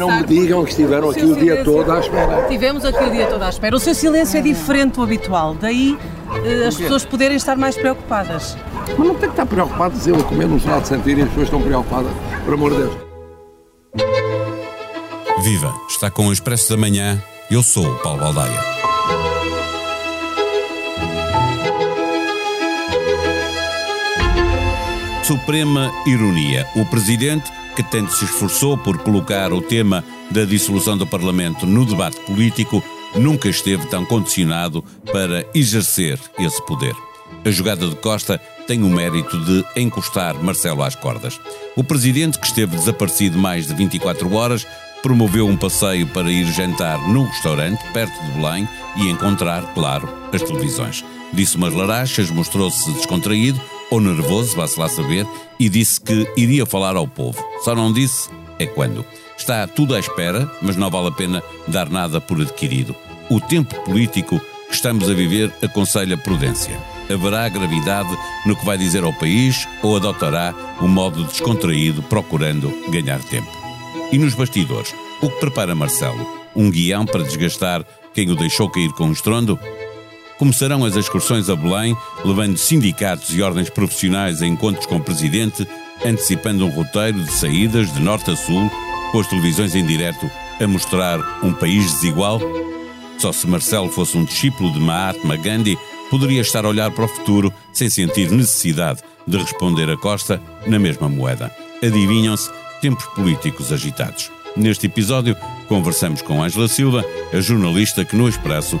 Não 0.00 0.16
me 0.16 0.24
digam 0.24 0.64
que 0.64 0.70
estiveram 0.70 1.10
aqui 1.10 1.22
o 1.22 1.36
dia 1.36 1.62
todo 1.62 1.92
à 1.92 2.00
espera. 2.00 2.48
Tivemos 2.48 2.86
aqui 2.86 3.04
o 3.04 3.10
dia 3.10 3.26
todo 3.26 3.42
à 3.42 3.50
espera. 3.50 3.76
O 3.76 3.78
seu 3.78 3.94
silêncio 3.94 4.38
é 4.38 4.40
diferente 4.40 4.94
do 4.94 5.02
habitual, 5.02 5.54
daí 5.54 5.98
eh, 6.42 6.66
as 6.66 6.74
pessoas 6.74 7.04
poderem 7.04 7.36
estar 7.36 7.54
mais 7.54 7.76
preocupadas. 7.76 8.56
Mas 8.96 9.06
não 9.06 9.14
tem 9.14 9.28
que 9.28 9.34
estar 9.34 9.44
preocupados 9.44 10.06
eu 10.06 10.16
a 10.16 10.24
comer 10.24 10.48
num 10.48 10.58
gelado 10.58 10.82
de 10.82 10.88
sentir 10.88 11.18
e 11.18 11.22
as 11.22 11.28
pessoas 11.28 11.48
estão 11.48 11.60
preocupadas, 11.60 12.12
por 12.46 12.54
amor 12.54 12.70
de 12.70 12.76
Deus. 12.78 12.94
Viva! 15.42 15.74
Está 15.88 16.10
com 16.10 16.28
o 16.28 16.32
Expresso 16.32 16.70
da 16.70 16.78
Manhã. 16.78 17.22
Eu 17.50 17.62
sou 17.62 17.86
o 17.86 17.98
Paulo 17.98 18.20
Baldaia. 18.20 18.60
Suprema 25.24 25.92
ironia. 26.06 26.66
O 26.74 26.84
presidente, 26.86 27.52
que 27.76 27.82
tanto 27.82 28.12
se 28.12 28.24
esforçou 28.24 28.76
por 28.76 28.98
colocar 28.98 29.52
o 29.52 29.60
tema 29.60 30.04
da 30.30 30.44
dissolução 30.44 30.96
do 30.96 31.06
Parlamento 31.06 31.66
no 31.66 31.84
debate 31.84 32.20
político, 32.20 32.82
nunca 33.14 33.48
esteve 33.48 33.86
tão 33.86 34.04
condicionado 34.04 34.84
para 35.12 35.46
exercer 35.54 36.18
esse 36.38 36.64
poder. 36.66 36.94
A 37.44 37.50
jogada 37.50 37.88
de 37.88 37.96
Costa 37.96 38.40
tem 38.66 38.82
o 38.82 38.88
mérito 38.88 39.38
de 39.44 39.64
encostar 39.76 40.34
Marcelo 40.42 40.82
às 40.82 40.94
cordas. 40.94 41.40
O 41.76 41.82
presidente, 41.82 42.38
que 42.38 42.46
esteve 42.46 42.76
desaparecido 42.76 43.38
mais 43.38 43.66
de 43.66 43.74
24 43.74 44.32
horas, 44.34 44.66
promoveu 45.02 45.46
um 45.46 45.56
passeio 45.56 46.06
para 46.08 46.30
ir 46.30 46.44
jantar 46.52 46.98
num 47.08 47.24
restaurante 47.24 47.82
perto 47.92 48.22
de 48.24 48.32
Belém 48.32 48.68
e 48.96 49.08
encontrar, 49.08 49.62
claro, 49.74 50.08
as 50.32 50.42
televisões. 50.42 51.04
Disse 51.32 51.56
umas 51.56 51.72
larachas, 51.72 52.30
mostrou-se 52.30 52.92
descontraído 52.92 53.60
ou 53.90 54.00
nervoso, 54.00 54.56
vá-se 54.56 54.78
lá 54.78 54.88
saber, 54.88 55.26
e 55.58 55.68
disse 55.68 56.00
que 56.00 56.26
iria 56.36 56.64
falar 56.64 56.96
ao 56.96 57.08
povo. 57.08 57.42
Só 57.64 57.74
não 57.74 57.92
disse 57.92 58.30
é 58.58 58.66
quando. 58.66 59.04
Está 59.36 59.66
tudo 59.66 59.94
à 59.94 59.98
espera, 59.98 60.50
mas 60.60 60.76
não 60.76 60.90
vale 60.90 61.08
a 61.08 61.12
pena 61.12 61.42
dar 61.66 61.88
nada 61.88 62.20
por 62.20 62.40
adquirido. 62.40 62.94
O 63.30 63.40
tempo 63.40 63.74
político 63.84 64.40
que 64.68 64.74
estamos 64.74 65.10
a 65.10 65.14
viver 65.14 65.52
aconselha 65.62 66.16
prudência. 66.16 66.78
Haverá 67.12 67.48
gravidade 67.48 68.16
no 68.46 68.54
que 68.54 68.64
vai 68.64 68.78
dizer 68.78 69.02
ao 69.02 69.12
país 69.12 69.66
ou 69.82 69.96
adotará 69.96 70.54
um 70.80 70.86
modo 70.86 71.24
descontraído 71.24 72.02
procurando 72.02 72.72
ganhar 72.90 73.18
tempo? 73.24 73.50
E 74.12 74.18
nos 74.18 74.34
bastidores, 74.34 74.94
o 75.20 75.28
que 75.28 75.40
prepara 75.40 75.74
Marcelo? 75.74 76.24
Um 76.54 76.70
guião 76.70 77.04
para 77.04 77.24
desgastar 77.24 77.84
quem 78.14 78.30
o 78.30 78.36
deixou 78.36 78.68
cair 78.68 78.92
com 78.92 79.06
um 79.06 79.12
estrondo? 79.12 79.58
Começarão 80.40 80.86
as 80.86 80.96
excursões 80.96 81.50
a 81.50 81.54
Belém, 81.54 81.94
levando 82.24 82.56
sindicatos 82.56 83.36
e 83.36 83.42
ordens 83.42 83.68
profissionais 83.68 84.40
a 84.40 84.46
encontros 84.46 84.86
com 84.86 84.96
o 84.96 85.04
presidente, 85.04 85.68
antecipando 86.02 86.64
um 86.64 86.70
roteiro 86.70 87.22
de 87.22 87.30
saídas 87.30 87.92
de 87.92 88.00
norte 88.00 88.30
a 88.30 88.36
sul, 88.36 88.70
com 89.12 89.20
as 89.20 89.26
televisões 89.26 89.74
em 89.74 89.84
direto 89.84 90.30
a 90.58 90.66
mostrar 90.66 91.20
um 91.44 91.52
país 91.52 91.92
desigual? 91.92 92.40
Só 93.18 93.32
se 93.32 93.46
Marcelo 93.46 93.90
fosse 93.90 94.16
um 94.16 94.24
discípulo 94.24 94.72
de 94.72 94.80
Mahatma 94.80 95.36
Gandhi, 95.36 95.76
poderia 96.08 96.40
estar 96.40 96.64
a 96.64 96.70
olhar 96.70 96.90
para 96.90 97.04
o 97.04 97.08
futuro 97.08 97.52
sem 97.70 97.90
sentir 97.90 98.30
necessidade 98.30 99.02
de 99.26 99.36
responder 99.36 99.90
a 99.90 99.96
Costa 99.98 100.40
na 100.66 100.78
mesma 100.78 101.06
moeda. 101.06 101.54
Adivinham-se 101.82 102.50
tempos 102.80 103.04
políticos 103.08 103.70
agitados. 103.74 104.30
Neste 104.56 104.86
episódio, 104.86 105.36
conversamos 105.68 106.22
com 106.22 106.42
Ângela 106.42 106.66
Silva, 106.66 107.04
a 107.30 107.40
jornalista 107.42 108.06
que 108.06 108.16
no 108.16 108.26
Expresso 108.26 108.80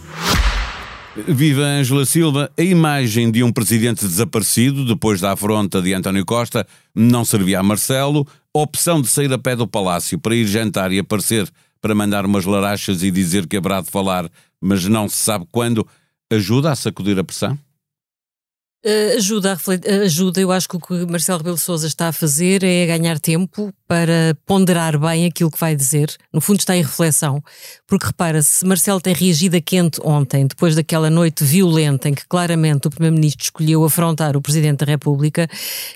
Viva 1.15 1.61
Ângela 1.63 2.05
Silva, 2.05 2.49
a 2.57 2.61
imagem 2.61 3.29
de 3.29 3.43
um 3.43 3.51
presidente 3.51 4.07
desaparecido 4.07 4.85
depois 4.85 5.19
da 5.19 5.33
afronta 5.33 5.81
de 5.81 5.93
António 5.93 6.25
Costa 6.25 6.65
não 6.95 7.25
servia 7.25 7.59
a 7.59 7.63
Marcelo. 7.63 8.25
A 8.55 8.59
opção 8.59 9.01
de 9.01 9.09
sair 9.09 9.31
a 9.33 9.37
pé 9.37 9.53
do 9.53 9.67
palácio 9.67 10.17
para 10.17 10.33
ir 10.33 10.47
jantar 10.47 10.89
e 10.91 10.99
aparecer 10.99 11.49
para 11.81 11.93
mandar 11.93 12.25
umas 12.25 12.45
larachas 12.45 13.03
e 13.03 13.11
dizer 13.11 13.45
que 13.45 13.57
haverá 13.57 13.81
de 13.81 13.91
falar, 13.91 14.29
mas 14.61 14.85
não 14.85 15.09
se 15.09 15.17
sabe 15.17 15.45
quando, 15.51 15.85
ajuda 16.31 16.71
a 16.71 16.75
sacudir 16.75 17.19
a 17.19 17.23
pressão? 17.25 17.59
Uh, 18.85 19.17
ajuda, 19.17 19.53
a 19.53 19.95
ajuda. 20.03 20.39
Eu 20.39 20.51
acho 20.51 20.69
que 20.69 20.77
o 20.77 20.79
que 20.79 21.05
Marcelo 21.05 21.39
Rebelo 21.39 21.57
Souza 21.57 21.87
está 21.87 22.07
a 22.07 22.13
fazer 22.13 22.63
é 22.63 22.87
ganhar 22.87 23.19
tempo 23.19 23.73
para 23.91 24.37
ponderar 24.45 24.97
bem 24.97 25.25
aquilo 25.25 25.51
que 25.51 25.59
vai 25.59 25.75
dizer. 25.75 26.15
No 26.31 26.39
fundo 26.39 26.59
está 26.59 26.77
em 26.77 26.81
reflexão, 26.81 27.43
porque 27.85 28.05
repara, 28.05 28.41
se 28.41 28.65
Marcelo 28.65 29.01
tem 29.01 29.13
reagido 29.13 29.57
a 29.57 29.59
quente 29.59 29.99
ontem, 30.01 30.47
depois 30.47 30.75
daquela 30.75 31.09
noite 31.09 31.43
violenta 31.43 32.07
em 32.07 32.13
que 32.13 32.25
claramente 32.25 32.87
o 32.87 32.89
Primeiro-Ministro 32.89 33.43
escolheu 33.43 33.83
afrontar 33.83 34.37
o 34.37 34.41
Presidente 34.41 34.85
da 34.85 34.85
República, 34.85 35.45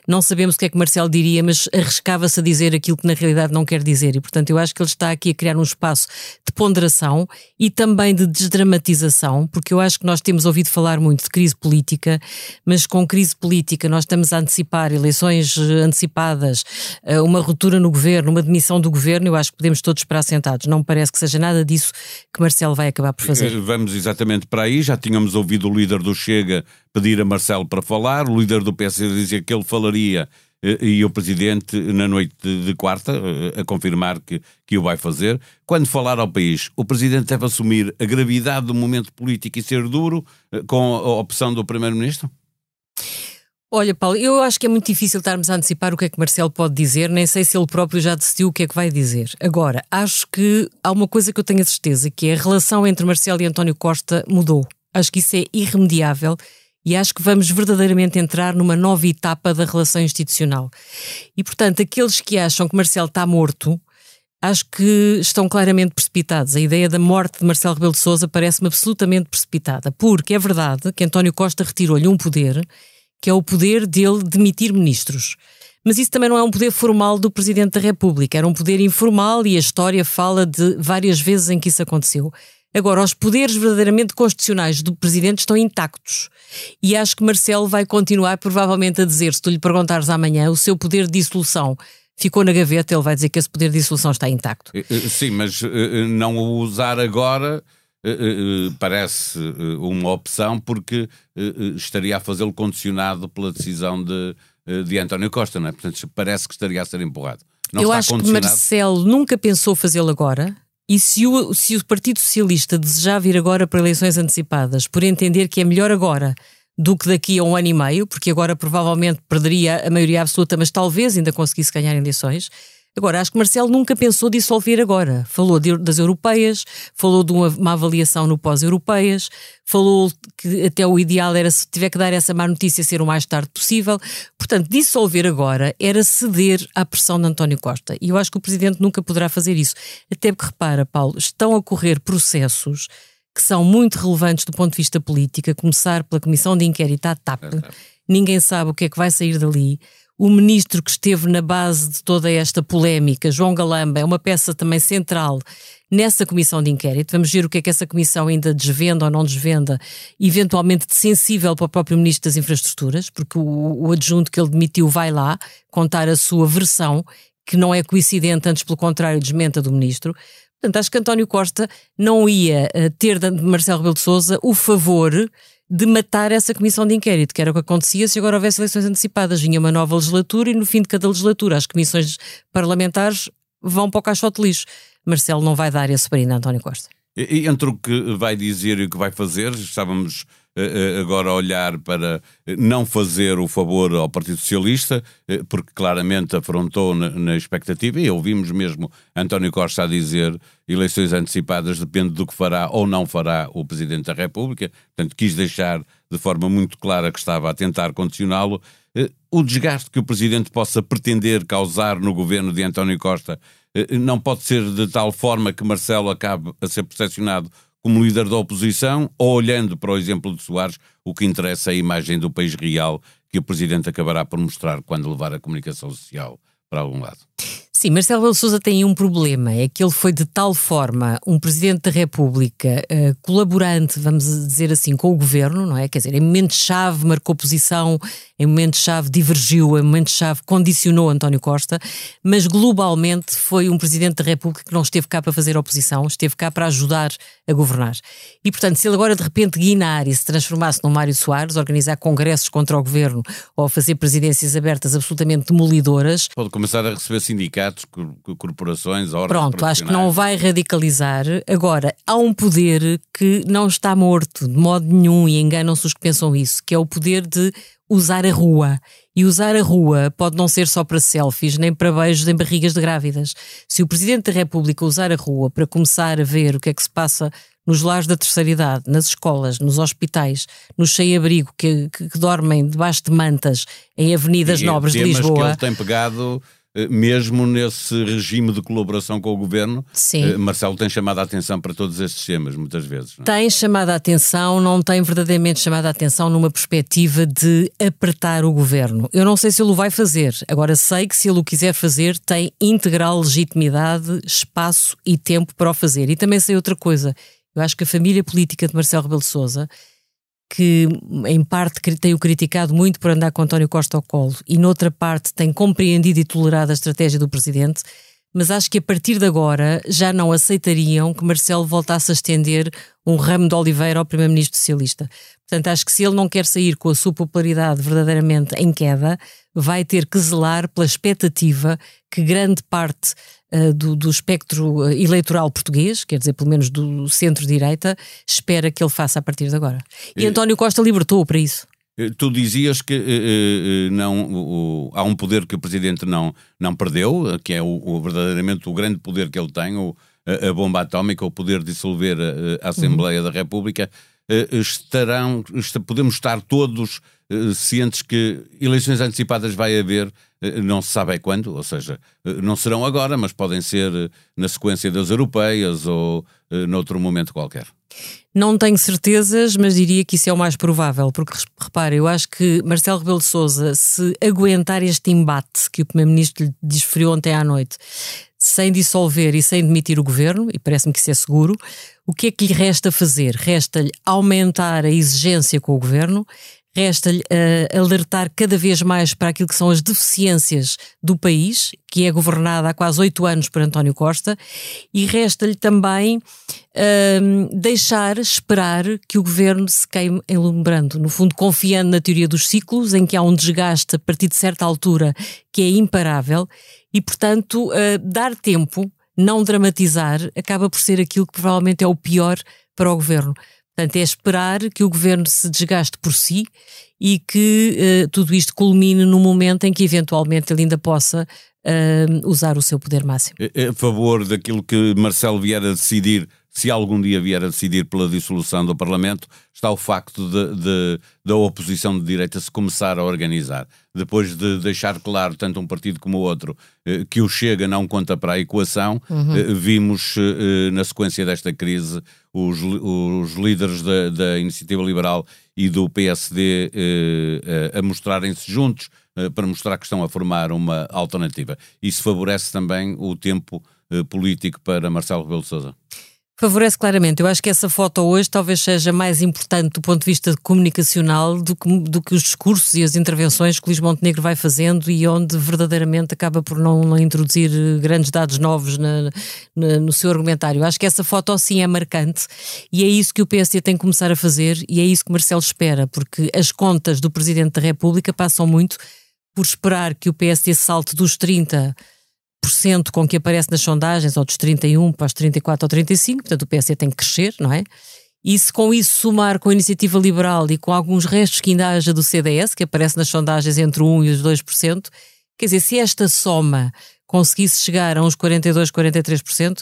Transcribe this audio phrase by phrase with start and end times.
[0.05, 3.13] não sabemos o que é que Marcelo diria, mas arriscava-se a dizer aquilo que na
[3.13, 4.17] realidade não quer dizer.
[4.17, 6.09] E portanto eu acho que ele está aqui a criar um espaço
[6.45, 7.25] de ponderação
[7.57, 11.55] e também de desdramatização, porque eu acho que nós temos ouvido falar muito de crise
[11.55, 12.19] política,
[12.65, 16.65] mas com crise política nós estamos a antecipar eleições antecipadas,
[17.01, 20.23] eh, uma ruptura no governo, uma demissão do governo, eu acho que podemos todos esperar
[20.23, 20.67] sentados.
[20.67, 21.91] Não me parece que seja nada disso
[22.33, 23.51] que Marcelo vai acabar por fazer.
[23.51, 24.81] Eh, vamos exatamente para aí.
[24.81, 26.63] Já tínhamos ouvido o líder do Chega
[26.93, 30.29] pedir a Marcelo para falar, o líder do PSD dizia que ele falaria
[30.63, 34.97] eh, e o Presidente, na noite de quarta, eh, a confirmar que, que o vai
[34.97, 35.39] fazer.
[35.65, 39.87] Quando falar ao país, o Presidente deve assumir a gravidade do momento político e ser
[39.87, 40.25] duro
[40.67, 42.29] com a opção do Primeiro-Ministro?
[43.77, 46.17] Olha, Paulo, eu acho que é muito difícil estarmos a antecipar o que é que
[46.17, 48.89] Marcelo pode dizer, nem sei se ele próprio já decidiu o que é que vai
[48.89, 49.29] dizer.
[49.37, 52.87] Agora, acho que há uma coisa que eu tenho a certeza, que é a relação
[52.87, 54.65] entre Marcelo e António Costa mudou.
[54.93, 56.37] Acho que isso é irremediável
[56.85, 60.71] e acho que vamos verdadeiramente entrar numa nova etapa da relação institucional.
[61.35, 63.77] E, portanto, aqueles que acham que Marcelo está morto,
[64.41, 66.55] acho que estão claramente precipitados.
[66.55, 70.93] A ideia da morte de Marcelo Rebelo de Sousa parece-me absolutamente precipitada, porque é verdade
[70.93, 72.65] que António Costa retirou-lhe um poder
[73.25, 75.35] que é o poder dele demitir ministros.
[75.83, 78.79] Mas isso também não é um poder formal do Presidente da República, era um poder
[78.79, 82.31] informal e a história fala de várias vezes em que isso aconteceu.
[82.71, 86.29] Agora, os poderes verdadeiramente constitucionais do Presidente estão intactos.
[86.83, 90.55] E acho que Marcelo vai continuar, provavelmente, a dizer: se tu lhe perguntares amanhã, o
[90.55, 91.75] seu poder de dissolução
[92.15, 94.71] ficou na gaveta, ele vai dizer que esse poder de dissolução está intacto.
[94.71, 97.63] Eh, eh, sim, mas eh, não o usar agora
[98.05, 99.39] uh, uh, parece
[99.79, 101.09] uma opção porque
[101.75, 104.35] estaria a fazê-lo condicionado pela decisão de,
[104.85, 105.71] de António Costa, não é?
[105.71, 107.43] Portanto, parece que estaria a ser empurrado.
[107.73, 110.55] Não Eu acho que Marcelo nunca pensou fazê-lo agora.
[110.87, 115.47] E se o, se o Partido Socialista desejar vir agora para eleições antecipadas, por entender
[115.47, 116.35] que é melhor agora
[116.77, 120.55] do que daqui a um ano e meio, porque agora provavelmente perderia a maioria absoluta,
[120.57, 122.49] mas talvez ainda conseguisse ganhar eleições,
[122.97, 125.25] Agora, acho que Marcelo nunca pensou dissolver agora.
[125.27, 126.63] Falou de, das europeias,
[126.95, 129.29] falou de uma, uma avaliação no pós-europeias,
[129.65, 133.05] falou que até o ideal era, se tiver que dar essa má notícia, ser o
[133.05, 133.99] mais tarde possível.
[134.37, 137.97] Portanto, dissolver agora era ceder à pressão de António Costa.
[137.99, 139.75] E eu acho que o Presidente nunca poderá fazer isso.
[140.09, 142.87] Até porque, repara, Paulo, estão a correr processos
[143.35, 147.07] que são muito relevantes do ponto de vista político, a começar pela Comissão de Inquérito
[147.07, 147.43] à TAP.
[148.07, 149.79] Ninguém sabe o que é que vai sair dali.
[150.17, 154.55] O ministro que esteve na base de toda esta polémica, João Galamba, é uma peça
[154.55, 155.39] também central
[155.91, 157.11] nessa comissão de inquérito.
[157.11, 159.77] Vamos ver o que é que essa comissão ainda desvenda ou não desvenda,
[160.17, 164.87] eventualmente sensível para o próprio ministro das Infraestruturas, porque o, o adjunto que ele demitiu
[164.87, 165.37] vai lá
[165.69, 167.03] contar a sua versão,
[167.45, 170.15] que não é coincidente, antes pelo contrário, desmenta do ministro.
[170.61, 171.67] Portanto, acho que António Costa
[171.97, 175.11] não ia uh, ter de Marcelo Rebelo de Sousa o favor
[175.69, 178.85] de matar essa comissão de inquérito, que era o que acontecia se agora houvesse eleições
[178.85, 179.41] antecipadas.
[179.41, 182.17] Vinha uma nova legislatura e no fim de cada legislatura as comissões
[182.51, 183.29] parlamentares
[183.61, 184.65] vão para o caixote lixo.
[185.05, 186.89] Marcelo não vai dar esse brinde a António Costa.
[187.17, 190.25] E, entre o que vai dizer e o que vai fazer, estávamos
[190.99, 192.21] agora a olhar para
[192.57, 195.03] não fazer o favor ao Partido Socialista,
[195.49, 202.13] porque claramente afrontou na, expectativa, e ouvimos mesmo António Costa a dizer eleições antecipadas depende
[202.13, 206.47] do que fará ou não fará o Presidente da República, portanto quis deixar de forma
[206.47, 208.61] muito clara que estava a tentar condicioná-lo.
[209.29, 213.37] O desgaste que o Presidente possa pretender causar no governo de António Costa
[213.75, 217.51] eh, não pode ser de tal forma que Marcelo acabe a ser percepcionado
[217.85, 221.75] como líder da oposição, ou olhando para o exemplo de Soares, o que interessa é
[221.75, 222.99] a imagem do país real
[223.29, 227.19] que o Presidente acabará por mostrar quando levar a comunicação social para algum lado.
[227.85, 231.39] Sim, Marcelo Rebelo Sousa tem um problema, é que ele foi de tal forma um
[231.39, 235.87] Presidente da República uh, colaborante, vamos dizer assim, com o Governo, não é?
[235.87, 237.99] Quer dizer, em momentos-chave marcou posição,
[238.39, 241.77] em momentos-chave divergiu, em momentos-chave condicionou António Costa,
[242.23, 246.35] mas globalmente foi um Presidente da República que não esteve cá para fazer oposição, esteve
[246.35, 247.11] cá para ajudar
[247.47, 247.95] a governar.
[248.43, 251.97] E, portanto, se ele agora de repente guinar e se transformasse num Mário Soares, organizar
[251.97, 253.21] congressos contra o Governo
[253.55, 256.27] ou fazer presidências abertas absolutamente demolidoras...
[256.35, 261.25] Pode começar a receber sindicatos sindicatos, corporações, ordens Pronto, acho que não vai radicalizar.
[261.47, 265.99] Agora, há um poder que não está morto de modo nenhum e enganam-se os que
[265.99, 267.51] pensam isso, que é o poder de
[267.89, 268.79] usar a rua.
[269.15, 272.73] E usar a rua pode não ser só para selfies, nem para beijos em barrigas
[272.73, 273.33] de grávidas.
[273.67, 276.73] Se o Presidente da República usar a rua para começar a ver o que é
[276.73, 277.31] que se passa
[277.65, 280.45] nos lares da terceira idade, nas escolas, nos hospitais,
[280.77, 283.65] nos sem-abrigo que, que, que, dormem debaixo de mantas
[283.97, 285.35] em avenidas e nobres de Lisboa.
[285.35, 286.41] que ele tem pegado
[286.89, 290.23] mesmo nesse regime de colaboração com o governo, Sim.
[290.23, 293.17] Eh, Marcelo tem chamado a atenção para todos estes temas, muitas vezes.
[293.17, 293.23] Não?
[293.23, 293.25] É?
[293.25, 298.51] Tem chamado a atenção, não tem verdadeiramente chamado a atenção numa perspectiva de apertar o
[298.51, 299.09] governo.
[299.13, 301.73] Eu não sei se ele o vai fazer, agora sei que se ele o quiser
[301.73, 306.09] fazer, tem integral legitimidade, espaço e tempo para o fazer.
[306.09, 307.15] E também sei outra coisa.
[307.55, 309.69] Eu acho que a família política de Marcelo Rebelo de Sousa
[310.49, 310.87] que
[311.25, 315.33] em parte tem-o criticado muito por andar com António Costa ao colo e noutra parte
[315.33, 317.81] tem compreendido e tolerado a estratégia do Presidente,
[318.33, 322.69] mas acho que a partir de agora já não aceitariam que Marcelo voltasse a estender
[323.07, 325.09] um ramo de oliveira ao Primeiro-Ministro Socialista.
[325.47, 329.17] Portanto, acho que se ele não quer sair com a sua popularidade verdadeiramente em queda,
[329.53, 331.79] vai ter que zelar pela expectativa
[332.11, 333.13] que grande parte
[333.55, 337.95] uh, do, do, espectro eh, eleitoral português, quer dizer, pelo menos do centro-direita,
[338.27, 339.79] espera que ele faça a partir de agora.
[340.15, 341.67] E, e António Costa libertou para isso.
[341.97, 347.39] Eh, tu dizias que não, o, há um poder que o Presidente não, não perdeu,
[347.43, 349.95] que é o, o verdadeiramente o grande poder que ele tem, o,
[350.25, 353.25] a, a bomba atómica, o poder de dissolver a, a Assembleia uhum.
[353.25, 353.89] da República.
[354.51, 355.43] Estarão,
[355.85, 356.99] podemos estar todos
[357.55, 360.11] cientes que eleições antecipadas vai haver,
[360.63, 363.91] não se sabe é quando, ou seja, não serão agora, mas podem ser
[364.37, 366.25] na sequência das europeias ou
[366.67, 367.65] noutro momento qualquer.
[368.33, 372.27] Não tenho certezas, mas diria que isso é o mais provável, porque repare, eu acho
[372.27, 377.33] que Marcelo Rebelo de Sousa, se aguentar este embate que o Primeiro-Ministro lhe desferiu ontem
[377.33, 377.77] à noite,
[378.37, 381.55] sem dissolver e sem demitir o governo, e parece-me que isso é seguro,
[382.05, 383.33] o que é que lhe resta fazer?
[383.35, 386.27] Resta-lhe aumentar a exigência com o governo,
[386.75, 392.05] Resta-lhe uh, alertar cada vez mais para aquilo que são as deficiências do país, que
[392.05, 394.37] é governada há quase oito anos por António Costa,
[394.93, 401.91] e resta-lhe também uh, deixar esperar que o governo se queime enlumbrando, no fundo confiando
[401.91, 405.13] na teoria dos ciclos, em que há um desgaste a partir de certa altura
[405.53, 406.45] que é imparável,
[406.93, 411.95] e portanto uh, dar tempo, não dramatizar, acaba por ser aquilo que provavelmente é o
[411.95, 412.37] pior
[412.75, 413.33] para o governo.
[413.75, 416.45] Portanto, é esperar que o governo se desgaste por si
[416.99, 421.27] e que uh, tudo isto culmine no momento em que eventualmente ele ainda possa
[421.65, 423.35] uh, usar o seu poder máximo.
[423.39, 427.47] É, é a favor daquilo que Marcelo vier a decidir, se algum dia vier a
[427.47, 432.49] decidir pela dissolução do Parlamento, está o facto de, de, da oposição de direita se
[432.49, 433.67] começar a organizar.
[433.93, 437.85] Depois de deixar claro, tanto um partido como o outro, eh, que o Chega não
[437.85, 439.35] conta para a equação, uhum.
[439.35, 442.01] Eh, vimos eh, na sequência desta crise
[442.33, 446.71] os, os líderes da, da Iniciativa Liberal e do PSD
[447.73, 448.89] a mostrarem-se juntos
[449.33, 451.57] para mostrar que estão a formar uma alternativa.
[451.81, 453.63] Isso favorece também o tempo
[454.09, 455.73] político para Marcelo Rebelo de Sousa.
[456.37, 457.21] Favorece claramente.
[457.21, 461.41] Eu acho que essa foto hoje talvez seja mais importante do ponto de vista comunicacional
[461.41, 465.07] do que, do que os discursos e as intervenções que Luís Montenegro vai fazendo e
[465.07, 469.09] onde verdadeiramente acaba por não, introduzir eh, grandes dados novos na,
[469.55, 470.59] na, no seu argumentário.
[470.59, 472.27] Eu acho que essa foto sim é marcante
[472.69, 475.13] e é isso que o PSD tem que começar a fazer e é isso que
[475.13, 478.75] Marcelo espera, porque as contas do Presidente da República passam muito
[479.33, 481.73] por esperar que o PSD salte dos 30
[482.91, 486.47] com que aparece nas sondagens, ou dos 31 para os 34 ou 35, portanto o
[486.47, 487.63] PSD tem que crescer, não é?
[488.23, 491.69] E se com isso somar com a iniciativa liberal e com alguns restos que ainda
[491.69, 494.89] haja do CDS, que aparece nas sondagens entre o 1 e os 2%,
[495.37, 496.73] quer dizer, se esta soma
[497.05, 499.61] conseguisse chegar a uns 42, 43%,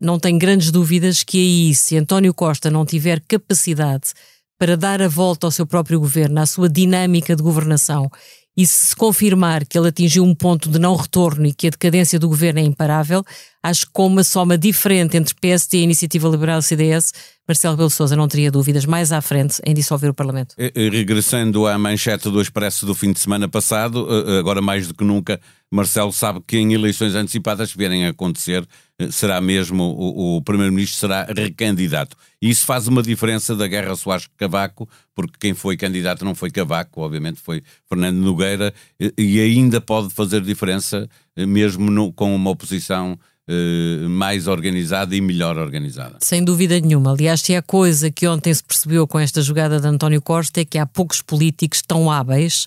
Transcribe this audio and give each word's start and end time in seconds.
não 0.00 0.20
tenho 0.20 0.38
grandes 0.38 0.70
dúvidas 0.70 1.24
que 1.24 1.38
aí, 1.38 1.74
se 1.74 1.96
António 1.96 2.32
Costa 2.32 2.70
não 2.70 2.86
tiver 2.86 3.20
capacidade 3.26 4.12
para 4.58 4.76
dar 4.76 5.02
a 5.02 5.08
volta 5.08 5.48
ao 5.48 5.50
seu 5.50 5.66
próprio 5.66 5.98
governo, 5.98 6.40
à 6.40 6.46
sua 6.46 6.68
dinâmica 6.68 7.34
de 7.34 7.42
governação 7.42 8.08
e 8.56 8.66
se 8.66 8.86
se 8.86 8.96
confirmar 8.96 9.66
que 9.66 9.76
ele 9.76 9.88
atingiu 9.88 10.22
um 10.24 10.34
ponto 10.34 10.70
de 10.70 10.78
não 10.78 10.94
retorno 10.94 11.46
e 11.46 11.52
que 11.52 11.66
a 11.66 11.70
decadência 11.70 12.18
do 12.18 12.28
governo 12.28 12.60
é 12.60 12.62
imparável, 12.62 13.24
acho 13.62 13.86
que 13.86 13.92
com 13.92 14.06
uma 14.06 14.22
soma 14.22 14.56
diferente 14.56 15.16
entre 15.16 15.34
PSD 15.34 15.78
e 15.78 15.82
Iniciativa 15.82 16.28
Liberal 16.28 16.60
e 16.60 16.62
CDS, 16.62 17.12
Marcelo 17.46 17.76
Belo 17.76 17.90
Souza 17.90 18.14
não 18.14 18.28
teria 18.28 18.50
dúvidas 18.50 18.86
mais 18.86 19.10
à 19.10 19.20
frente 19.20 19.60
em 19.66 19.74
dissolver 19.74 20.10
o 20.10 20.14
Parlamento. 20.14 20.54
Regressando 20.56 21.66
à 21.66 21.76
manchete 21.76 22.30
do 22.30 22.40
Expresso 22.40 22.86
do 22.86 22.94
fim 22.94 23.12
de 23.12 23.18
semana 23.18 23.48
passado, 23.48 24.06
eh, 24.08 24.38
agora 24.38 24.62
mais 24.62 24.86
do 24.86 24.94
que 24.94 25.04
nunca, 25.04 25.40
Marcelo 25.74 26.12
sabe 26.12 26.40
que 26.46 26.56
em 26.56 26.72
eleições 26.72 27.16
antecipadas 27.16 27.72
que 27.72 27.78
vierem 27.78 28.06
a 28.06 28.10
acontecer, 28.10 28.64
eh, 28.96 29.10
será 29.10 29.40
mesmo 29.40 29.82
o, 29.82 30.36
o 30.36 30.42
Primeiro-Ministro 30.42 30.96
será 31.00 31.24
recandidato. 31.24 32.16
E 32.40 32.48
isso 32.48 32.64
faz 32.64 32.86
uma 32.86 33.02
diferença 33.02 33.56
da 33.56 33.66
guerra 33.66 33.96
Soares-Cavaco, 33.96 34.88
porque 35.16 35.34
quem 35.40 35.52
foi 35.52 35.76
candidato 35.76 36.24
não 36.24 36.32
foi 36.32 36.52
Cavaco, 36.52 37.00
obviamente 37.00 37.40
foi 37.40 37.60
Fernando 37.88 38.18
Nogueira, 38.18 38.72
e 39.18 39.40
ainda 39.40 39.80
pode 39.80 40.14
fazer 40.14 40.42
diferença 40.42 41.08
eh, 41.36 41.44
mesmo 41.44 41.90
no, 41.90 42.12
com 42.12 42.32
uma 42.34 42.50
oposição 42.50 43.18
Uh, 43.46 44.08
mais 44.08 44.46
organizada 44.46 45.14
e 45.14 45.20
melhor 45.20 45.58
organizada. 45.58 46.16
Sem 46.22 46.42
dúvida 46.42 46.80
nenhuma. 46.80 47.12
Aliás, 47.12 47.42
se 47.42 47.54
há 47.54 47.60
coisa 47.60 48.10
que 48.10 48.26
ontem 48.26 48.54
se 48.54 48.64
percebeu 48.64 49.06
com 49.06 49.18
esta 49.18 49.42
jogada 49.42 49.78
de 49.78 49.86
António 49.86 50.22
Costa 50.22 50.62
é 50.62 50.64
que 50.64 50.78
há 50.78 50.86
poucos 50.86 51.20
políticos 51.20 51.82
tão 51.82 52.10
hábeis 52.10 52.66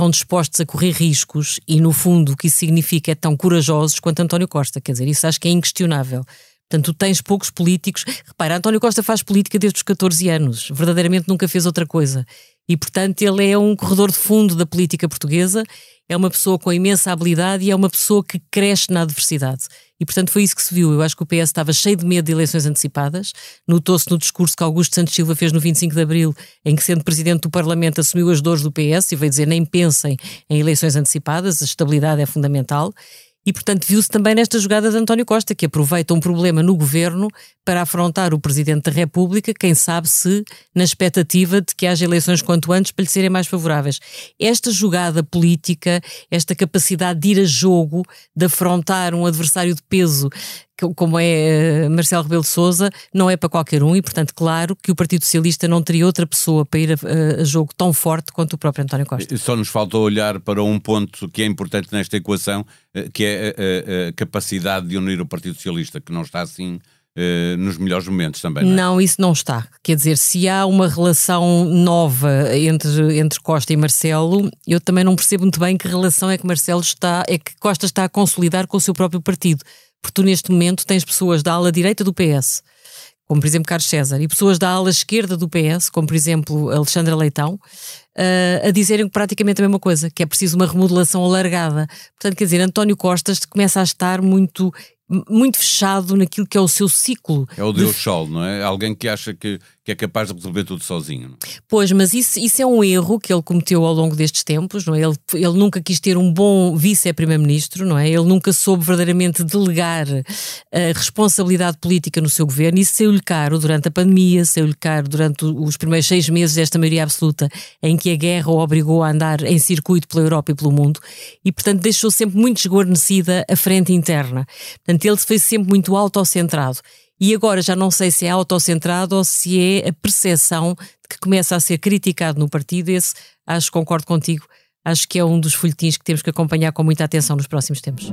tão 0.00 0.08
dispostos 0.08 0.58
a 0.60 0.64
correr 0.64 0.92
riscos 0.92 1.60
e, 1.68 1.78
no 1.78 1.92
fundo, 1.92 2.32
o 2.32 2.36
que 2.36 2.46
isso 2.46 2.56
significa 2.56 3.12
é 3.12 3.14
tão 3.14 3.36
corajosos 3.36 4.00
quanto 4.00 4.20
António 4.20 4.48
Costa. 4.48 4.80
Quer 4.80 4.92
dizer, 4.92 5.06
isso 5.06 5.26
acho 5.26 5.38
que 5.38 5.46
é 5.46 5.50
inquestionável. 5.50 6.24
Portanto, 6.70 6.86
tu 6.86 6.94
tens 6.94 7.20
poucos 7.20 7.50
políticos. 7.50 8.06
Repara, 8.26 8.56
António 8.56 8.80
Costa 8.80 9.02
faz 9.02 9.22
política 9.22 9.58
desde 9.58 9.76
os 9.76 9.82
14 9.82 10.26
anos, 10.30 10.70
verdadeiramente 10.72 11.28
nunca 11.28 11.46
fez 11.46 11.66
outra 11.66 11.84
coisa. 11.84 12.24
E, 12.66 12.78
portanto, 12.78 13.20
ele 13.20 13.50
é 13.50 13.58
um 13.58 13.76
corredor 13.76 14.10
de 14.10 14.16
fundo 14.16 14.54
da 14.54 14.64
política 14.64 15.06
portuguesa, 15.06 15.64
é 16.08 16.16
uma 16.16 16.30
pessoa 16.30 16.58
com 16.58 16.72
imensa 16.72 17.12
habilidade 17.12 17.64
e 17.64 17.70
é 17.70 17.76
uma 17.76 17.90
pessoa 17.90 18.24
que 18.24 18.40
cresce 18.50 18.90
na 18.90 19.02
adversidade. 19.02 19.64
E, 20.00 20.06
portanto, 20.06 20.30
foi 20.30 20.42
isso 20.42 20.56
que 20.56 20.62
se 20.62 20.72
viu. 20.74 20.92
Eu 20.92 21.02
acho 21.02 21.14
que 21.14 21.22
o 21.22 21.26
PS 21.26 21.50
estava 21.50 21.72
cheio 21.72 21.94
de 21.94 22.06
medo 22.06 22.24
de 22.24 22.32
eleições 22.32 22.64
antecipadas. 22.64 23.32
Notou-se 23.68 24.10
no 24.10 24.16
discurso 24.16 24.56
que 24.56 24.62
Augusto 24.62 24.94
Santos 24.94 25.14
Silva 25.14 25.36
fez 25.36 25.52
no 25.52 25.60
25 25.60 25.94
de 25.94 26.00
Abril, 26.00 26.34
em 26.64 26.74
que, 26.74 26.82
sendo 26.82 27.04
presidente 27.04 27.42
do 27.42 27.50
Parlamento, 27.50 28.00
assumiu 28.00 28.30
as 28.30 28.40
dores 28.40 28.62
do 28.62 28.72
PS 28.72 29.12
e 29.12 29.16
veio 29.16 29.28
dizer 29.28 29.46
nem 29.46 29.64
pensem 29.64 30.16
em 30.48 30.58
eleições 30.58 30.96
antecipadas, 30.96 31.60
a 31.60 31.64
estabilidade 31.66 32.22
é 32.22 32.26
fundamental. 32.26 32.92
E, 33.44 33.52
portanto, 33.52 33.86
viu-se 33.86 34.08
também 34.08 34.34
nesta 34.34 34.58
jogada 34.58 34.90
de 34.90 34.96
António 34.98 35.24
Costa, 35.24 35.54
que 35.54 35.64
aproveita 35.64 36.12
um 36.12 36.20
problema 36.20 36.62
no 36.62 36.76
governo 36.76 37.28
para 37.64 37.82
afrontar 37.82 38.34
o 38.34 38.38
Presidente 38.38 38.84
da 38.84 38.90
República, 38.90 39.54
quem 39.54 39.74
sabe 39.74 40.08
se 40.08 40.44
na 40.74 40.84
expectativa 40.84 41.60
de 41.60 41.74
que 41.74 41.86
haja 41.86 42.04
eleições 42.04 42.42
quanto 42.42 42.70
antes 42.72 42.92
para 42.92 43.02
lhe 43.02 43.10
serem 43.10 43.30
mais 43.30 43.46
favoráveis. 43.46 43.98
Esta 44.38 44.70
jogada 44.70 45.22
política, 45.22 46.02
esta 46.30 46.54
capacidade 46.54 47.18
de 47.18 47.28
ir 47.28 47.40
a 47.40 47.44
jogo, 47.44 48.02
de 48.36 48.44
afrontar 48.44 49.14
um 49.14 49.24
adversário 49.24 49.74
de 49.74 49.82
peso 49.88 50.28
como 50.94 51.18
é 51.18 51.86
uh, 51.86 51.90
Marcelo 51.90 52.22
Rebelo 52.22 52.42
de 52.42 52.48
Sousa, 52.48 52.90
não 53.12 53.30
é 53.30 53.36
para 53.36 53.48
qualquer 53.48 53.82
um 53.82 53.94
e, 53.94 54.02
portanto, 54.02 54.34
claro 54.34 54.76
que 54.76 54.90
o 54.90 54.94
Partido 54.94 55.24
Socialista 55.24 55.68
não 55.68 55.82
teria 55.82 56.06
outra 56.06 56.26
pessoa 56.26 56.64
para 56.64 56.80
ir 56.80 56.92
a, 56.92 57.40
a, 57.40 57.44
jogo 57.44 57.72
tão 57.76 57.92
forte 57.92 58.32
quanto 58.32 58.54
o 58.54 58.58
próprio 58.58 58.84
António 58.84 59.06
Costa. 59.06 59.36
Só 59.36 59.56
nos 59.56 59.68
falta 59.68 59.96
olhar 59.98 60.40
para 60.40 60.62
um 60.62 60.78
ponto 60.78 61.28
que 61.28 61.42
é 61.42 61.46
importante 61.46 61.88
nesta 61.92 62.16
equação, 62.16 62.64
eh, 62.94 63.08
que 63.12 63.24
é 63.24 63.54
a, 63.56 64.08
a 64.08 64.12
capacidade 64.12 64.88
de 64.88 64.96
unir 64.96 65.20
o 65.20 65.26
Partido 65.26 65.54
Socialista, 65.54 66.00
que 66.00 66.12
não 66.12 66.22
está 66.22 66.40
assim 66.40 66.78
nos 67.58 67.76
melhores 67.76 68.06
momentos 68.06 68.40
também. 68.40 68.64
Não, 68.64 68.72
é? 68.72 68.76
não, 68.76 69.00
isso 69.00 69.20
não 69.20 69.32
está. 69.32 69.66
Quer 69.82 69.96
dizer, 69.96 70.16
se 70.16 70.48
há 70.48 70.64
uma 70.64 70.88
relação 70.88 71.64
nova 71.64 72.56
entre, 72.56 73.18
entre 73.18 73.40
Costa 73.40 73.72
e 73.72 73.76
Marcelo, 73.76 74.48
eu 74.66 74.80
também 74.80 75.04
não 75.04 75.16
percebo 75.16 75.42
muito 75.42 75.60
bem 75.60 75.76
que 75.76 75.88
relação 75.88 76.30
é 76.30 76.38
que 76.38 76.46
Marcelo 76.46 76.80
está, 76.80 77.24
é 77.28 77.36
que 77.36 77.52
Costa 77.58 77.84
está 77.84 78.04
a 78.04 78.08
consolidar 78.08 78.66
com 78.66 78.76
o 78.76 78.80
seu 78.80 78.94
próprio 78.94 79.20
partido. 79.20 79.62
Porque 80.00 80.14
tu, 80.14 80.22
neste 80.22 80.50
momento, 80.50 80.86
tens 80.86 81.04
pessoas 81.04 81.42
da 81.42 81.52
ala 81.52 81.70
direita 81.70 82.02
do 82.02 82.14
PS, 82.14 82.62
como 83.26 83.40
por 83.40 83.46
exemplo 83.46 83.68
Carlos 83.68 83.88
César, 83.88 84.20
e 84.20 84.26
pessoas 84.26 84.58
da 84.58 84.70
ala 84.70 84.90
esquerda 84.90 85.36
do 85.36 85.48
PS, 85.48 85.88
como 85.90 86.06
por 86.06 86.16
exemplo 86.16 86.70
Alexandra 86.70 87.14
Leitão, 87.14 87.58
uh, 88.20 88.68
a 88.68 88.70
dizerem 88.70 89.08
praticamente 89.08 89.62
a 89.62 89.64
mesma 89.64 89.78
coisa, 89.78 90.10
que 90.10 90.22
é 90.22 90.26
preciso 90.26 90.56
uma 90.56 90.66
remodelação 90.66 91.24
alargada. 91.24 91.86
Portanto, 92.12 92.36
quer 92.36 92.44
dizer, 92.44 92.60
António 92.60 92.96
Costas 92.96 93.44
começa 93.44 93.80
a 93.80 93.84
estar 93.84 94.20
muito 94.20 94.72
muito 95.28 95.58
fechado 95.58 96.16
naquilo 96.16 96.46
que 96.46 96.56
é 96.56 96.60
o 96.60 96.68
seu 96.68 96.88
ciclo. 96.88 97.48
É 97.56 97.64
o 97.64 97.72
Deus 97.72 97.96
de... 97.96 98.00
Sol, 98.00 98.28
não 98.28 98.44
é? 98.44 98.62
Alguém 98.62 98.94
que 98.94 99.08
acha 99.08 99.34
que, 99.34 99.58
que 99.84 99.90
é 99.90 99.94
capaz 99.94 100.28
de 100.28 100.34
resolver 100.34 100.62
tudo 100.62 100.84
sozinho. 100.84 101.30
Não? 101.30 101.36
Pois, 101.68 101.90
mas 101.90 102.14
isso, 102.14 102.38
isso 102.38 102.62
é 102.62 102.66
um 102.66 102.84
erro 102.84 103.18
que 103.18 103.32
ele 103.32 103.42
cometeu 103.42 103.84
ao 103.84 103.92
longo 103.92 104.14
destes 104.14 104.44
tempos, 104.44 104.86
não 104.86 104.94
é? 104.94 105.00
Ele, 105.00 105.16
ele 105.34 105.58
nunca 105.58 105.82
quis 105.82 105.98
ter 105.98 106.16
um 106.16 106.32
bom 106.32 106.76
vice-primeiro-ministro, 106.76 107.84
não 107.84 107.98
é? 107.98 108.08
Ele 108.08 108.24
nunca 108.24 108.52
soube 108.52 108.84
verdadeiramente 108.84 109.42
delegar 109.42 110.06
a 110.72 110.92
responsabilidade 110.94 111.78
política 111.78 112.20
no 112.20 112.28
seu 112.28 112.46
governo 112.46 112.78
e 112.78 112.82
isso 112.82 112.94
saiu-lhe 112.94 113.20
caro 113.20 113.58
durante 113.58 113.88
a 113.88 113.90
pandemia, 113.90 114.44
saiu-lhe 114.44 114.74
caro 114.74 115.08
durante 115.08 115.44
os 115.44 115.76
primeiros 115.76 116.06
seis 116.06 116.28
meses 116.28 116.54
desta 116.54 116.78
maioria 116.78 117.02
absoluta 117.02 117.48
em 117.82 117.96
a 118.12 118.16
guerra 118.16 118.50
o 118.50 118.58
obrigou 118.58 119.02
a 119.02 119.10
andar 119.10 119.42
em 119.44 119.58
circuito 119.58 120.08
pela 120.08 120.22
Europa 120.22 120.52
e 120.52 120.54
pelo 120.54 120.70
mundo 120.70 121.00
e, 121.44 121.52
portanto, 121.52 121.80
deixou 121.80 122.10
sempre 122.10 122.38
muito 122.38 122.56
desguarnecida 122.58 123.44
a 123.48 123.56
frente 123.56 123.92
interna. 123.92 124.46
Portanto, 124.84 125.04
ele 125.04 125.16
foi 125.16 125.38
sempre 125.38 125.68
muito 125.68 125.96
autocentrado. 125.96 126.78
E 127.20 127.34
agora 127.34 127.60
já 127.60 127.76
não 127.76 127.90
sei 127.90 128.10
se 128.10 128.24
é 128.24 128.30
autocentrado 128.30 129.14
ou 129.14 129.24
se 129.24 129.60
é 129.60 129.88
a 129.88 129.92
percepção 129.92 130.74
de 130.74 131.08
que 131.08 131.18
começa 131.18 131.54
a 131.54 131.60
ser 131.60 131.76
criticado 131.78 132.40
no 132.40 132.48
partido. 132.48 132.88
Esse, 132.88 133.14
acho 133.46 133.66
que 133.66 133.72
concordo 133.72 134.06
contigo, 134.06 134.46
acho 134.84 135.06
que 135.06 135.18
é 135.18 135.24
um 135.24 135.38
dos 135.38 135.52
folhetins 135.52 135.98
que 135.98 136.04
temos 136.04 136.22
que 136.22 136.30
acompanhar 136.30 136.72
com 136.72 136.82
muita 136.82 137.04
atenção 137.04 137.36
nos 137.36 137.46
próximos 137.46 137.80
tempos. 137.82 138.10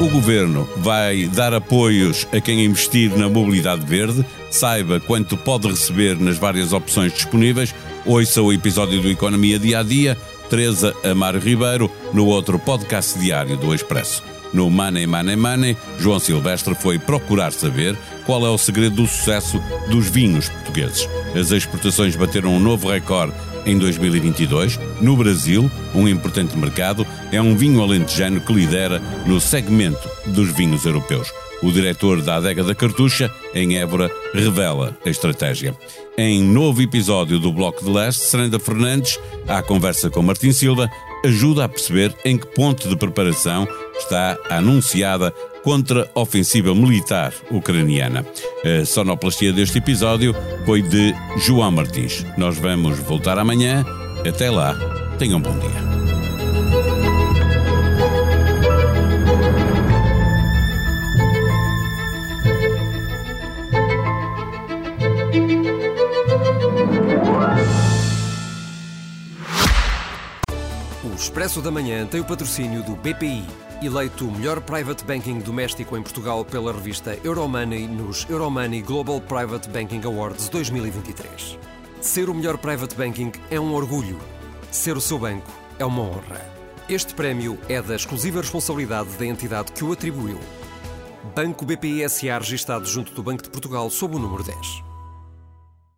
O 0.00 0.08
governo 0.08 0.68
vai 0.76 1.26
dar 1.26 1.52
apoios 1.52 2.24
a 2.32 2.40
quem 2.40 2.64
investir 2.64 3.10
na 3.18 3.28
mobilidade 3.28 3.84
verde. 3.84 4.24
Saiba 4.48 5.00
quanto 5.00 5.36
pode 5.36 5.66
receber 5.66 6.16
nas 6.20 6.38
várias 6.38 6.72
opções 6.72 7.12
disponíveis. 7.12 7.74
Ouça 8.06 8.40
o 8.40 8.52
episódio 8.52 9.02
do 9.02 9.10
Economia 9.10 9.58
Dia 9.58 9.80
a 9.80 9.82
Dia. 9.82 10.16
Teresa 10.48 10.94
Amaro 11.02 11.40
Ribeiro, 11.40 11.90
no 12.14 12.26
outro 12.26 12.60
podcast 12.60 13.18
diário 13.18 13.56
do 13.56 13.74
Expresso. 13.74 14.22
No 14.52 14.70
Money 14.70 15.06
Money 15.06 15.36
Money, 15.36 15.76
João 15.98 16.20
Silvestre 16.20 16.76
foi 16.76 16.98
procurar 16.98 17.52
saber 17.52 17.98
qual 18.24 18.46
é 18.46 18.48
o 18.48 18.56
segredo 18.56 18.96
do 18.96 19.06
sucesso 19.06 19.60
dos 19.90 20.08
vinhos 20.08 20.48
portugueses. 20.48 21.08
As 21.38 21.50
exportações 21.50 22.14
bateram 22.14 22.54
um 22.54 22.60
novo 22.60 22.88
recorde 22.88 23.34
em 23.68 23.78
2022. 23.78 24.78
No 25.00 25.16
Brasil, 25.16 25.70
um 25.94 26.08
importante 26.08 26.56
mercado, 26.56 27.06
é 27.30 27.40
um 27.40 27.56
vinho 27.56 27.82
alentejano 27.82 28.40
que 28.40 28.52
lidera 28.52 29.00
no 29.26 29.40
segmento 29.40 30.08
dos 30.26 30.50
vinhos 30.50 30.84
europeus. 30.84 31.32
O 31.62 31.72
diretor 31.72 32.22
da 32.22 32.36
Adega 32.36 32.62
da 32.62 32.74
Cartucha, 32.74 33.30
em 33.52 33.78
Évora, 33.78 34.10
revela 34.32 34.96
a 35.04 35.10
estratégia. 35.10 35.76
Em 36.16 36.42
novo 36.42 36.80
episódio 36.80 37.38
do 37.38 37.52
Bloco 37.52 37.84
de 37.84 37.90
Leste, 37.90 38.24
Serenda 38.24 38.58
Fernandes, 38.58 39.18
à 39.46 39.60
conversa 39.60 40.08
com 40.08 40.22
Martin 40.22 40.52
Silva, 40.52 40.88
ajuda 41.24 41.64
a 41.64 41.68
perceber 41.68 42.14
em 42.24 42.36
que 42.36 42.46
ponto 42.46 42.88
de 42.88 42.96
preparação 42.96 43.66
está 43.98 44.36
a 44.48 44.56
anunciada 44.56 45.32
contra-ofensiva 45.62 46.74
militar 46.74 47.32
ucraniana. 47.50 48.24
A 48.64 48.84
sonoplastia 48.84 49.52
deste 49.52 49.78
episódio 49.78 50.34
foi 50.64 50.82
de 50.82 51.14
João 51.38 51.70
Martins. 51.70 52.24
Nós 52.36 52.56
vamos 52.58 52.98
voltar 53.00 53.38
amanhã. 53.38 53.84
Até 54.26 54.50
lá, 54.50 54.74
tenham 55.18 55.38
um 55.38 55.42
bom 55.42 55.58
dia. 55.58 55.97
Expresso 71.38 71.62
da 71.62 71.70
Manhã 71.70 72.04
tem 72.04 72.20
o 72.20 72.24
patrocínio 72.24 72.82
do 72.82 72.96
BPI, 72.96 73.46
eleito 73.80 74.26
o 74.26 74.32
melhor 74.32 74.60
private 74.60 75.04
banking 75.04 75.38
doméstico 75.38 75.96
em 75.96 76.02
Portugal 76.02 76.44
pela 76.44 76.72
revista 76.72 77.16
Euromoney 77.22 77.86
nos 77.86 78.28
Euromoney 78.28 78.82
Global 78.82 79.20
Private 79.20 79.68
Banking 79.68 80.00
Awards 80.04 80.48
2023. 80.48 81.56
Ser 82.00 82.28
o 82.28 82.34
melhor 82.34 82.58
private 82.58 82.96
banking 82.96 83.30
é 83.52 83.60
um 83.60 83.72
orgulho. 83.72 84.18
Ser 84.72 84.96
o 84.96 85.00
seu 85.00 85.16
banco 85.16 85.48
é 85.78 85.84
uma 85.84 86.02
honra. 86.02 86.44
Este 86.88 87.14
prémio 87.14 87.56
é 87.68 87.80
da 87.80 87.94
exclusiva 87.94 88.40
responsabilidade 88.40 89.10
da 89.10 89.24
entidade 89.24 89.70
que 89.70 89.84
o 89.84 89.92
atribuiu. 89.92 90.40
Banco 91.36 91.64
BPI 91.64 92.08
SA 92.08 92.36
registado 92.36 92.84
junto 92.84 93.12
do 93.12 93.22
Banco 93.22 93.44
de 93.44 93.50
Portugal 93.50 93.88
sob 93.90 94.16
o 94.16 94.18
número 94.18 94.42
10. 94.42 94.87